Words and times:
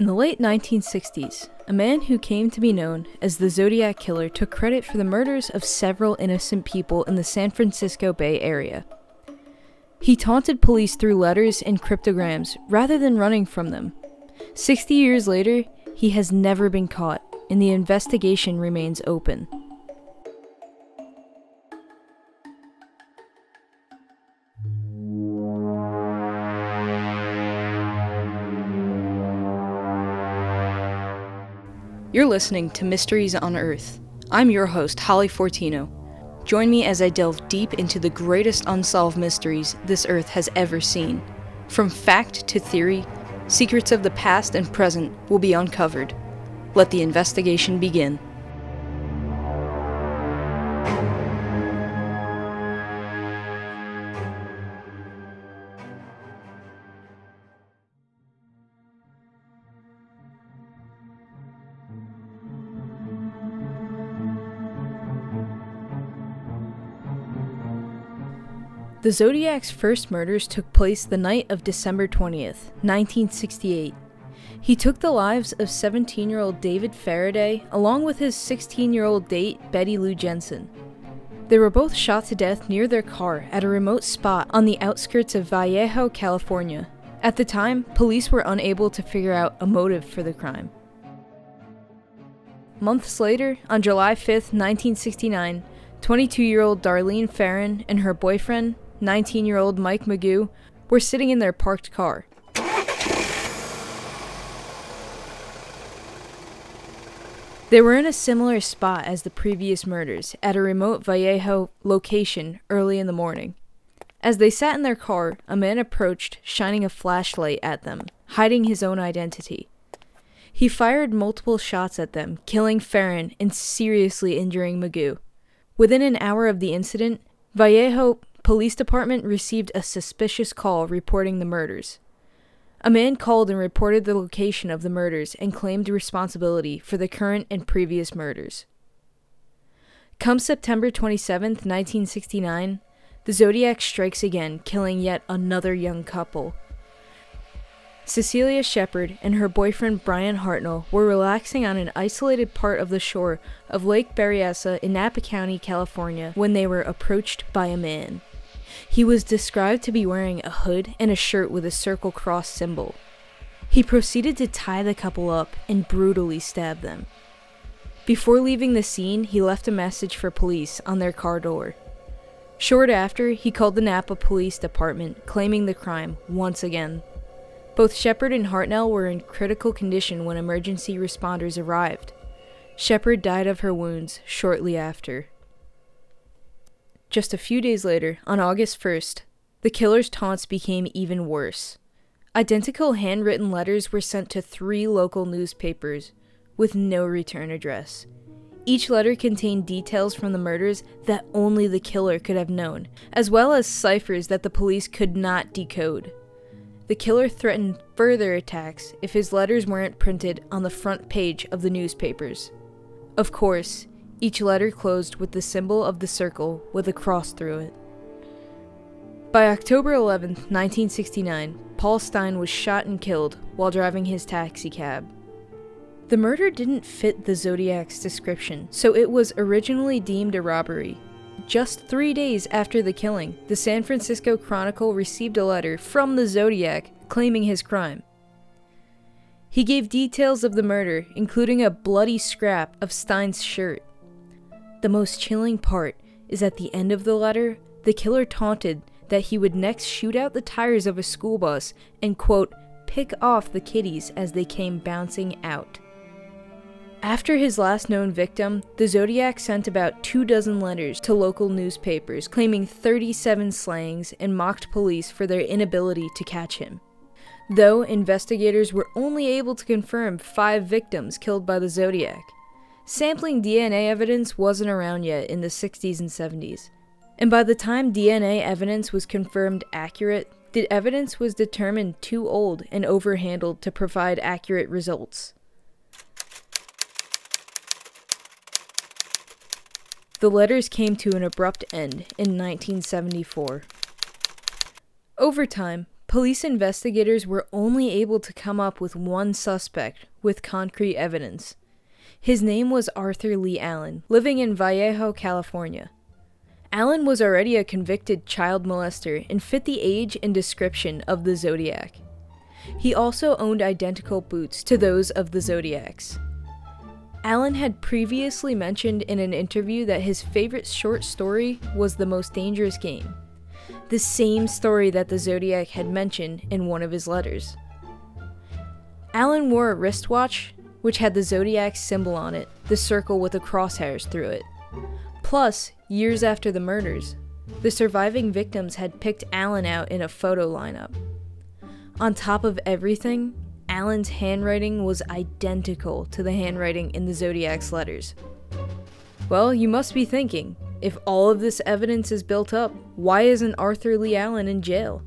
In 0.00 0.06
the 0.06 0.14
late 0.14 0.38
1960s, 0.38 1.50
a 1.68 1.74
man 1.74 2.00
who 2.00 2.18
came 2.18 2.50
to 2.52 2.60
be 2.60 2.72
known 2.72 3.06
as 3.20 3.36
the 3.36 3.50
Zodiac 3.50 4.00
Killer 4.00 4.30
took 4.30 4.50
credit 4.50 4.82
for 4.82 4.96
the 4.96 5.04
murders 5.04 5.50
of 5.50 5.62
several 5.62 6.16
innocent 6.18 6.64
people 6.64 7.04
in 7.04 7.16
the 7.16 7.22
San 7.22 7.50
Francisco 7.50 8.14
Bay 8.14 8.40
Area. 8.40 8.86
He 10.00 10.16
taunted 10.16 10.62
police 10.62 10.96
through 10.96 11.18
letters 11.18 11.60
and 11.60 11.82
cryptograms 11.82 12.56
rather 12.70 12.96
than 12.96 13.18
running 13.18 13.44
from 13.44 13.68
them. 13.68 13.92
60 14.54 14.94
years 14.94 15.28
later, 15.28 15.64
he 15.94 16.08
has 16.10 16.32
never 16.32 16.70
been 16.70 16.88
caught, 16.88 17.22
and 17.50 17.60
the 17.60 17.68
investigation 17.68 18.58
remains 18.58 19.02
open. 19.06 19.48
You're 32.12 32.26
listening 32.26 32.70
to 32.70 32.84
Mysteries 32.84 33.36
on 33.36 33.56
Earth. 33.56 34.00
I'm 34.32 34.50
your 34.50 34.66
host, 34.66 34.98
Holly 34.98 35.28
Fortino. 35.28 35.88
Join 36.44 36.68
me 36.68 36.84
as 36.84 37.00
I 37.00 37.08
delve 37.08 37.46
deep 37.48 37.74
into 37.74 38.00
the 38.00 38.10
greatest 38.10 38.64
unsolved 38.66 39.16
mysteries 39.16 39.76
this 39.84 40.06
Earth 40.08 40.28
has 40.30 40.48
ever 40.56 40.80
seen. 40.80 41.22
From 41.68 41.88
fact 41.88 42.48
to 42.48 42.58
theory, 42.58 43.04
secrets 43.46 43.92
of 43.92 44.02
the 44.02 44.10
past 44.10 44.56
and 44.56 44.72
present 44.72 45.16
will 45.30 45.38
be 45.38 45.52
uncovered. 45.52 46.12
Let 46.74 46.90
the 46.90 47.00
investigation 47.00 47.78
begin. 47.78 48.18
The 69.02 69.12
Zodiac's 69.12 69.70
first 69.70 70.10
murders 70.10 70.46
took 70.46 70.70
place 70.74 71.06
the 71.06 71.16
night 71.16 71.46
of 71.48 71.64
December 71.64 72.06
20th, 72.06 72.68
1968. 72.82 73.94
He 74.60 74.76
took 74.76 74.98
the 74.98 75.10
lives 75.10 75.54
of 75.54 75.70
17 75.70 76.28
year 76.28 76.38
old 76.38 76.60
David 76.60 76.94
Faraday 76.94 77.64
along 77.72 78.02
with 78.02 78.18
his 78.18 78.36
16 78.36 78.92
year 78.92 79.04
old 79.04 79.26
date, 79.26 79.58
Betty 79.72 79.96
Lou 79.96 80.14
Jensen. 80.14 80.68
They 81.48 81.58
were 81.58 81.70
both 81.70 81.94
shot 81.94 82.26
to 82.26 82.34
death 82.34 82.68
near 82.68 82.86
their 82.86 83.00
car 83.00 83.46
at 83.50 83.64
a 83.64 83.68
remote 83.68 84.04
spot 84.04 84.48
on 84.50 84.66
the 84.66 84.78
outskirts 84.82 85.34
of 85.34 85.48
Vallejo, 85.48 86.10
California. 86.10 86.86
At 87.22 87.36
the 87.36 87.44
time, 87.46 87.84
police 87.94 88.30
were 88.30 88.44
unable 88.44 88.90
to 88.90 89.02
figure 89.02 89.32
out 89.32 89.56
a 89.60 89.66
motive 89.66 90.04
for 90.04 90.22
the 90.22 90.34
crime. 90.34 90.70
Months 92.80 93.18
later, 93.18 93.58
on 93.70 93.80
July 93.80 94.14
5th, 94.14 94.52
1969, 94.52 95.62
22 96.02 96.42
year 96.42 96.60
old 96.60 96.82
Darlene 96.82 97.30
Ferrin 97.30 97.82
and 97.88 98.00
her 98.00 98.12
boyfriend, 98.12 98.74
19 99.00 99.46
year 99.46 99.56
old 99.56 99.78
Mike 99.78 100.04
Mageau, 100.04 100.48
were 100.88 101.00
sitting 101.00 101.30
in 101.30 101.38
their 101.38 101.52
parked 101.52 101.90
car. 101.90 102.26
They 107.70 107.80
were 107.80 107.94
in 107.94 108.04
a 108.04 108.12
similar 108.12 108.60
spot 108.60 109.04
as 109.04 109.22
the 109.22 109.30
previous 109.30 109.86
murders, 109.86 110.34
at 110.42 110.56
a 110.56 110.60
remote 110.60 111.04
Vallejo 111.04 111.70
location 111.84 112.58
early 112.68 112.98
in 112.98 113.06
the 113.06 113.12
morning. 113.12 113.54
As 114.22 114.38
they 114.38 114.50
sat 114.50 114.74
in 114.74 114.82
their 114.82 114.96
car, 114.96 115.38
a 115.46 115.56
man 115.56 115.78
approached, 115.78 116.38
shining 116.42 116.84
a 116.84 116.88
flashlight 116.88 117.60
at 117.62 117.84
them, 117.84 118.02
hiding 118.30 118.64
his 118.64 118.82
own 118.82 118.98
identity. 118.98 119.68
He 120.52 120.66
fired 120.66 121.14
multiple 121.14 121.58
shots 121.58 122.00
at 122.00 122.12
them, 122.12 122.40
killing 122.44 122.80
Ferrin 122.80 123.36
and 123.38 123.54
seriously 123.54 124.36
injuring 124.36 124.80
Mageau. 124.80 125.18
Within 125.76 126.02
an 126.02 126.18
hour 126.20 126.48
of 126.48 126.58
the 126.58 126.74
incident, 126.74 127.20
Vallejo 127.54 128.18
Police 128.42 128.74
Department 128.74 129.24
received 129.24 129.70
a 129.74 129.82
suspicious 129.82 130.52
call 130.52 130.86
reporting 130.86 131.38
the 131.38 131.44
murders. 131.44 131.98
A 132.80 132.90
man 132.90 133.16
called 133.16 133.50
and 133.50 133.58
reported 133.58 134.04
the 134.04 134.14
location 134.14 134.70
of 134.70 134.82
the 134.82 134.88
murders 134.88 135.34
and 135.36 135.52
claimed 135.52 135.88
responsibility 135.88 136.78
for 136.78 136.96
the 136.96 137.08
current 137.08 137.46
and 137.50 137.66
previous 137.66 138.14
murders. 138.14 138.64
Come 140.18 140.38
September 140.38 140.90
27, 140.90 141.52
1969, 141.52 142.80
the 143.26 143.32
Zodiac 143.32 143.82
strikes 143.82 144.22
again, 144.22 144.60
killing 144.64 145.00
yet 145.00 145.22
another 145.28 145.74
young 145.74 146.02
couple. 146.02 146.54
Cecelia 148.06 148.62
Shepard 148.62 149.18
and 149.22 149.36
her 149.36 149.48
boyfriend 149.48 150.04
Bryan 150.04 150.38
Hartnell 150.38 150.86
were 150.90 151.06
relaxing 151.06 151.64
on 151.64 151.76
an 151.76 151.92
isolated 151.94 152.54
part 152.54 152.80
of 152.80 152.88
the 152.88 152.98
shore 152.98 153.38
of 153.68 153.84
Lake 153.84 154.16
Berryessa 154.16 154.78
in 154.80 154.94
Napa 154.94 155.20
County, 155.20 155.58
California, 155.58 156.32
when 156.34 156.54
they 156.54 156.66
were 156.66 156.82
approached 156.82 157.44
by 157.52 157.66
a 157.66 157.76
man. 157.76 158.20
He 158.88 159.04
was 159.04 159.24
described 159.24 159.82
to 159.84 159.92
be 159.92 160.06
wearing 160.06 160.40
a 160.44 160.50
hood 160.50 160.94
and 160.98 161.10
a 161.10 161.16
shirt 161.16 161.50
with 161.50 161.64
a 161.64 161.70
circle 161.70 162.12
cross 162.12 162.48
symbol. 162.48 162.94
He 163.68 163.82
proceeded 163.82 164.36
to 164.38 164.48
tie 164.48 164.82
the 164.82 164.94
couple 164.94 165.30
up 165.30 165.56
and 165.68 165.86
brutally 165.86 166.40
stab 166.40 166.80
them. 166.80 167.06
Before 168.06 168.40
leaving 168.40 168.72
the 168.72 168.82
scene, 168.82 169.24
he 169.24 169.40
left 169.40 169.68
a 169.68 169.72
message 169.72 170.16
for 170.16 170.30
police 170.30 170.80
on 170.84 170.98
their 170.98 171.12
car 171.12 171.38
door. 171.38 171.76
Short 172.58 172.90
after, 172.90 173.30
he 173.30 173.50
called 173.50 173.76
the 173.76 173.80
Napa 173.80 174.16
Police 174.16 174.58
Department, 174.58 175.24
claiming 175.24 175.66
the 175.66 175.74
crime 175.74 176.18
once 176.28 176.62
again. 176.62 177.02
Both 177.76 177.94
Shepard 177.94 178.32
and 178.32 178.48
Hartnell 178.48 178.90
were 178.90 179.06
in 179.06 179.20
critical 179.20 179.72
condition 179.72 180.24
when 180.24 180.36
emergency 180.36 180.96
responders 180.96 181.56
arrived. 181.56 182.12
Shepard 182.76 183.22
died 183.22 183.46
of 183.46 183.60
her 183.60 183.72
wounds 183.72 184.20
shortly 184.26 184.76
after. 184.76 185.28
Just 187.10 187.34
a 187.34 187.38
few 187.38 187.60
days 187.60 187.84
later, 187.84 188.18
on 188.24 188.38
August 188.38 188.80
1st, 188.80 189.22
the 189.62 189.70
killer's 189.70 190.08
taunts 190.08 190.46
became 190.46 190.86
even 190.94 191.26
worse. 191.26 191.76
Identical 192.36 192.92
handwritten 192.92 193.50
letters 193.50 193.90
were 193.90 194.00
sent 194.00 194.30
to 194.30 194.40
three 194.40 194.86
local 194.86 195.26
newspapers 195.26 196.12
with 196.56 196.76
no 196.76 197.04
return 197.04 197.50
address. 197.50 198.06
Each 198.64 198.88
letter 198.88 199.16
contained 199.16 199.66
details 199.66 200.14
from 200.14 200.32
the 200.32 200.38
murders 200.38 200.84
that 201.06 201.24
only 201.34 201.66
the 201.66 201.80
killer 201.80 202.20
could 202.20 202.36
have 202.36 202.48
known, 202.48 202.86
as 203.12 203.28
well 203.28 203.52
as 203.52 203.66
ciphers 203.66 204.28
that 204.28 204.44
the 204.44 204.50
police 204.50 204.86
could 204.86 205.16
not 205.16 205.52
decode. 205.52 206.12
The 206.86 206.94
killer 206.94 207.28
threatened 207.28 207.78
further 207.96 208.34
attacks 208.34 208.94
if 209.02 209.12
his 209.12 209.32
letters 209.32 209.66
weren't 209.66 209.98
printed 209.98 210.44
on 210.52 210.62
the 210.62 210.70
front 210.70 211.08
page 211.08 211.44
of 211.50 211.62
the 211.62 211.70
newspapers. 211.70 212.52
Of 213.16 213.32
course, 213.32 213.88
each 214.20 214.40
letter 214.40 214.70
closed 214.70 215.16
with 215.16 215.32
the 215.32 215.42
symbol 215.42 215.84
of 215.84 215.98
the 215.98 216.06
circle 216.06 216.62
with 216.72 216.88
a 216.88 216.92
cross 216.92 217.32
through 217.32 217.58
it. 217.58 217.74
By 219.32 219.48
October 219.48 219.94
11, 219.94 220.30
1969, 220.30 221.58
Paul 221.76 221.98
Stine 221.98 222.38
was 222.38 222.50
shot 222.50 222.86
and 222.86 223.00
killed 223.00 223.36
while 223.56 223.70
driving 223.70 224.04
his 224.04 224.24
taxicab. 224.24 225.08
The 226.08 226.16
murder 226.16 226.50
didn't 226.50 226.84
fit 226.84 227.24
the 227.24 227.36
Zodiac's 227.36 228.00
description, 228.00 228.66
so 228.72 228.96
it 228.96 229.08
was 229.08 229.32
originally 229.36 230.00
deemed 230.00 230.34
a 230.34 230.42
robbery. 230.42 230.98
Just 231.46 231.86
three 231.86 232.12
days 232.12 232.48
after 232.50 232.82
the 232.82 232.92
killing, 232.92 233.38
the 233.46 233.54
San 233.54 233.84
Francisco 233.84 234.36
Chronicle 234.36 234.94
received 234.94 235.36
a 235.36 235.44
letter 235.44 235.78
from 235.78 236.16
the 236.16 236.26
Zodiac 236.26 236.90
claiming 237.08 237.44
his 237.44 237.62
crime. 237.62 238.02
He 239.48 239.64
gave 239.64 239.88
details 239.88 240.44
of 240.44 240.54
the 240.54 240.62
murder, 240.62 241.06
including 241.16 241.62
a 241.62 241.70
bloody 241.70 242.18
scrap 242.18 242.76
of 242.80 242.92
Stine's 242.92 243.42
shirt. 243.42 243.82
The 244.82 244.88
most 244.88 245.20
chilling 245.20 245.58
part 245.58 245.96
is 246.28 246.42
at 246.42 246.56
the 246.56 246.72
end 246.74 246.90
of 246.92 247.04
the 247.04 247.14
letter, 247.14 247.58
the 247.84 247.92
killer 247.92 248.24
taunted 248.24 248.82
that 249.08 249.26
he 249.26 249.36
would 249.36 249.54
next 249.54 249.84
shoot 249.84 250.16
out 250.16 250.32
the 250.32 250.40
tires 250.40 250.86
of 250.86 250.96
a 250.96 251.02
school 251.02 251.36
bus 251.36 251.74
and, 252.02 252.16
quote, 252.16 252.54
pick 252.86 253.12
off 253.20 253.52
the 253.52 253.60
kiddies 253.60 254.10
as 254.16 254.32
they 254.32 254.44
came 254.44 254.78
bouncing 254.78 255.36
out. 255.44 255.78
After 257.02 257.36
his 257.36 257.58
last 257.58 257.88
known 257.88 258.10
victim, 258.10 258.62
the 258.76 258.86
Zodiac 258.86 259.40
sent 259.40 259.66
about 259.66 260.02
two 260.02 260.24
dozen 260.24 260.60
letters 260.60 261.00
to 261.00 261.14
local 261.14 261.48
newspapers 261.48 262.28
claiming 262.28 262.66
37 262.66 263.52
slayings 263.52 264.12
and 264.20 264.36
mocked 264.36 264.70
police 264.70 265.10
for 265.10 265.26
their 265.26 265.40
inability 265.40 266.08
to 266.16 266.24
catch 266.24 266.58
him. 266.58 266.80
Though 267.48 267.82
investigators 267.82 268.72
were 268.72 268.88
only 268.94 269.26
able 269.28 269.54
to 269.54 269.64
confirm 269.64 270.18
five 270.18 270.66
victims 270.66 271.18
killed 271.18 271.46
by 271.46 271.58
the 271.58 271.68
Zodiac, 271.68 272.22
sampling 272.84 273.42
DNA 273.42 273.88
evidence 273.88 274.36
wasn't 274.36 274.70
around 274.70 275.04
yet 275.04 275.28
in 275.30 275.40
the 275.40 275.48
60s 275.48 276.00
and 276.00 276.08
70s. 276.08 276.70
And 277.18 277.30
by 277.30 277.42
the 277.42 277.54
time 277.54 277.92
DNA 277.92 278.42
evidence 278.42 278.92
was 278.92 279.06
confirmed 279.06 279.64
accurate, 279.72 280.32
the 280.52 280.70
evidence 280.70 281.20
was 281.20 281.34
determined 281.34 282.00
too 282.00 282.28
old 282.28 282.62
and 282.72 282.84
overhandled 282.84 283.60
to 283.60 283.70
provide 283.70 284.18
accurate 284.18 284.68
results. 284.68 285.34
The 290.18 290.30
letters 290.30 290.68
came 290.68 290.96
to 290.96 291.16
an 291.16 291.22
abrupt 291.22 291.64
end 291.72 292.06
in 292.18 292.36
1974. 292.36 293.62
Over 295.18 295.46
time, 295.46 295.86
Police 296.10 296.42
investigators 296.42 297.24
were 297.24 297.46
only 297.52 297.88
able 297.88 298.18
to 298.18 298.32
come 298.32 298.58
up 298.58 298.80
with 298.80 298.96
one 298.96 299.32
suspect 299.32 300.06
with 300.22 300.42
concrete 300.42 300.96
evidence. 300.96 301.54
His 302.22 302.42
name 302.42 302.68
was 302.68 302.90
Arthur 302.94 303.34
Lee 303.38 303.58
Allen, 303.58 304.02
living 304.10 304.38
in 304.40 304.54
Vallejo, 304.54 305.10
California. 305.10 305.90
Allen 306.70 307.06
was 307.06 307.22
already 307.22 307.56
a 307.56 307.64
convicted 307.64 308.26
child 308.26 308.66
molester 308.66 309.24
and 309.30 309.42
fit 309.42 309.64
the 309.64 309.80
age 309.80 310.18
and 310.22 310.34
description 310.34 311.00
of 311.08 311.24
the 311.24 311.34
Zodiac. 311.34 311.94
He 312.78 312.94
also 312.94 313.36
owned 313.38 313.62
identical 313.62 314.20
boots 314.20 314.62
to 314.64 314.76
those 314.76 315.10
of 315.12 315.30
the 315.30 315.40
Zodiacs. 315.40 316.18
Allen 317.24 317.54
had 317.54 317.80
previously 317.80 318.54
mentioned 318.54 319.00
in 319.02 319.18
an 319.18 319.32
interview 319.32 319.86
that 319.86 320.02
his 320.02 320.20
favorite 320.20 320.66
short 320.66 321.04
story 321.04 321.58
was 321.74 321.96
The 321.96 322.04
Most 322.04 322.34
Dangerous 322.34 322.76
Game, 322.76 323.14
the 323.88 323.98
same 323.98 324.46
story 324.46 324.90
that 324.90 325.08
the 325.08 325.18
Zodiac 325.18 325.68
had 325.68 325.88
mentioned 325.88 326.42
in 326.50 326.66
one 326.66 326.82
of 326.82 326.90
his 326.90 327.08
letters. 327.08 327.56
Allen 329.14 329.50
wore 329.50 329.70
a 329.70 329.74
wristwatch 329.74 330.54
which 330.80 330.98
had 330.98 331.14
the 331.14 331.22
Zodiac 331.22 331.76
symbol 331.76 332.14
on 332.14 332.34
it, 332.34 332.48
the 332.68 332.76
circle 332.76 333.20
with 333.20 333.32
the 333.32 333.40
crosshairs 333.40 334.08
through 334.08 334.28
it. 334.28 334.42
Plus, 335.22 335.72
years 335.88 336.22
after 336.22 336.50
the 336.50 336.60
murders, 336.60 337.16
the 337.62 337.70
surviving 337.70 338.32
victims 338.32 338.76
had 338.76 339.00
picked 339.00 339.24
Allen 339.32 339.66
out 339.66 339.90
in 339.90 340.02
a 340.02 340.08
photo 340.08 340.50
lineup. 340.52 340.94
On 341.98 342.14
top 342.14 342.44
of 342.44 342.58
everything, 342.64 343.34
Allen's 343.68 344.08
handwriting 344.08 344.84
was 344.84 345.02
identical 345.10 346.06
to 346.06 346.22
the 346.22 346.32
handwriting 346.32 346.90
in 346.90 347.06
the 347.06 347.14
Zodiac's 347.14 347.72
letters. 347.72 348.14
Well, 349.28 349.54
you 349.54 349.68
must 349.68 349.94
be 349.94 350.04
thinking, 350.04 350.56
if 350.80 350.96
all 351.04 351.30
of 351.30 351.40
this 351.40 351.60
evidence 351.66 352.10
is 352.10 352.22
built 352.22 352.52
up, 352.52 352.74
why 352.96 353.22
isn't 353.22 353.54
Arthur 353.56 353.98
Lee 353.98 354.16
Allen 354.16 354.48
in 354.48 354.62
jail? 354.62 355.02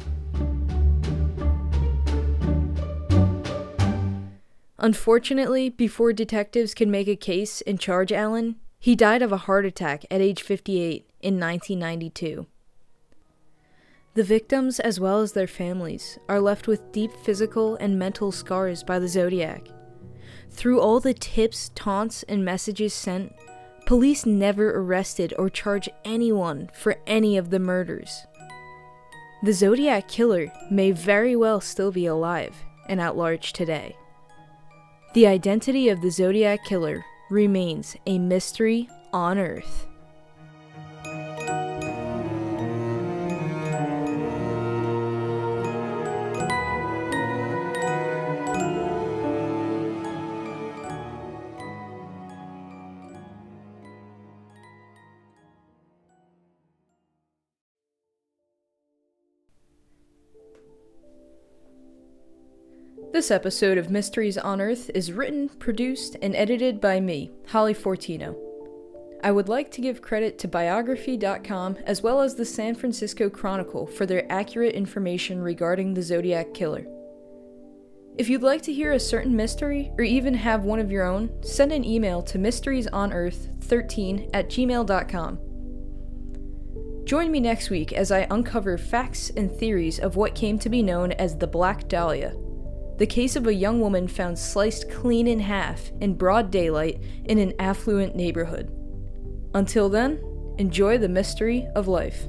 Unfortunately, 4.84 5.70
before 5.70 6.12
detectives 6.12 6.74
could 6.74 6.90
make 6.90 7.08
a 7.08 7.16
case 7.16 7.62
and 7.62 7.80
charge 7.80 8.12
Allen, 8.12 8.58
he 8.82 8.98
died 8.98 9.22
of 9.22 9.32
a 9.32 9.38
heart 9.38 9.66
attack 9.66 10.04
at 10.12 10.20
age 10.20 10.44
58 10.44 11.10
in 11.22 11.40
1992. 11.40 12.46
The 14.16 14.24
victims, 14.24 14.82
as 14.82 15.00
well 15.00 15.22
as 15.22 15.32
their 15.32 15.48
families, 15.48 16.20
are 16.28 16.42
left 16.42 16.68
with 16.68 16.92
deep 16.92 17.14
physical 17.14 17.78
and 17.78 17.98
mental 17.98 18.34
scars 18.34 18.84
by 18.84 19.00
the 19.00 19.08
Zodiac. 19.08 19.70
Through 20.52 20.82
all 20.82 21.00
the 21.00 21.14
tips, 21.14 21.72
taunts, 21.76 22.24
and 22.24 22.44
messages 22.44 22.94
sent, 22.94 23.32
police 23.86 24.26
never 24.26 24.78
arrested 24.78 25.34
or 25.40 25.50
charged 25.50 25.92
anyone 26.04 26.70
for 26.74 26.98
any 27.08 27.38
of 27.38 27.52
the 27.52 27.60
murders. 27.60 28.28
The 29.44 29.54
Zodiac 29.54 30.10
Killer 30.10 30.52
may 30.70 30.92
very 30.92 31.38
well 31.38 31.62
still 31.62 31.94
be 31.94 32.06
alive 32.06 32.54
and 32.90 33.00
at 33.00 33.16
large 33.16 33.54
today. 33.54 33.96
The 35.14 35.28
identity 35.28 35.90
of 35.90 36.02
the 36.02 36.10
Zodiac 36.10 36.66
Killer 36.66 37.06
remains 37.30 37.96
a 38.08 38.18
mystery 38.18 38.90
on 39.14 39.38
Earth. 39.38 39.86
This 63.14 63.30
episode 63.30 63.78
of 63.78 63.92
Mysteries 63.92 64.40
on 64.40 64.60
Earth 64.60 64.90
is 64.96 65.12
written, 65.12 65.48
produced, 65.48 66.18
and 66.24 66.36
edited 66.36 66.82
by 66.82 67.00
me, 67.00 67.32
Holly 67.50 67.76
Fortino. 67.76 68.36
I 69.24 69.32
would 69.32 69.48
like 69.48 69.70
to 69.74 69.82
give 69.82 70.02
credit 70.02 70.40
to 70.40 70.48
Biography.com 70.48 71.78
as 71.86 72.02
well 72.02 72.22
as 72.22 72.34
the 72.34 72.44
San 72.44 72.74
Francisco 72.74 73.30
Chronicle 73.30 73.86
for 73.86 74.08
their 74.08 74.26
accurate 74.32 74.74
information 74.74 75.44
regarding 75.44 75.94
the 75.94 76.02
Zodiac 76.02 76.56
Killer. 76.56 76.88
If 78.18 78.32
you'd 78.32 78.42
like 78.42 78.64
to 78.64 78.74
hear 78.74 78.94
a 78.94 79.00
certain 79.00 79.36
mystery 79.36 79.92
or 80.00 80.04
even 80.04 80.34
have 80.34 80.64
one 80.64 80.80
of 80.80 80.90
your 80.90 81.04
own, 81.04 81.30
send 81.44 81.72
an 81.72 81.86
email 81.86 82.24
to 82.24 82.40
mysteriesonearth13 82.40 84.32
at 84.34 84.50
gmail.com. 84.50 85.40
Join 87.06 87.30
me 87.30 87.40
next 87.40 87.70
week 87.70 87.94
as 87.94 88.12
I 88.12 88.26
uncover 88.32 88.76
facts 88.80 89.30
and 89.38 89.52
theories 89.52 90.00
of 90.00 90.16
what 90.16 90.34
came 90.34 90.58
to 90.58 90.70
be 90.70 90.82
known 90.82 91.12
as 91.12 91.38
the 91.38 91.46
Black 91.46 91.88
Dahlia 91.88 92.34
the 92.98 93.08
case 93.08 93.36
of 93.36 93.48
a 93.48 93.54
young 93.54 93.80
woman 93.80 94.08
found 94.08 94.38
sliced 94.38 94.90
clean 94.90 95.28
in 95.28 95.40
half 95.40 95.92
in 96.02 96.14
broad 96.16 96.52
daylight 96.52 97.02
in 97.26 97.40
an 97.40 97.54
affluent 97.60 98.16
neighborhood. 98.16 98.72
Until 99.54 99.90
then, 99.90 100.24
enjoy 100.58 100.98
the 100.98 101.10
mystery 101.10 101.68
of 101.76 101.88
life. 101.88 102.28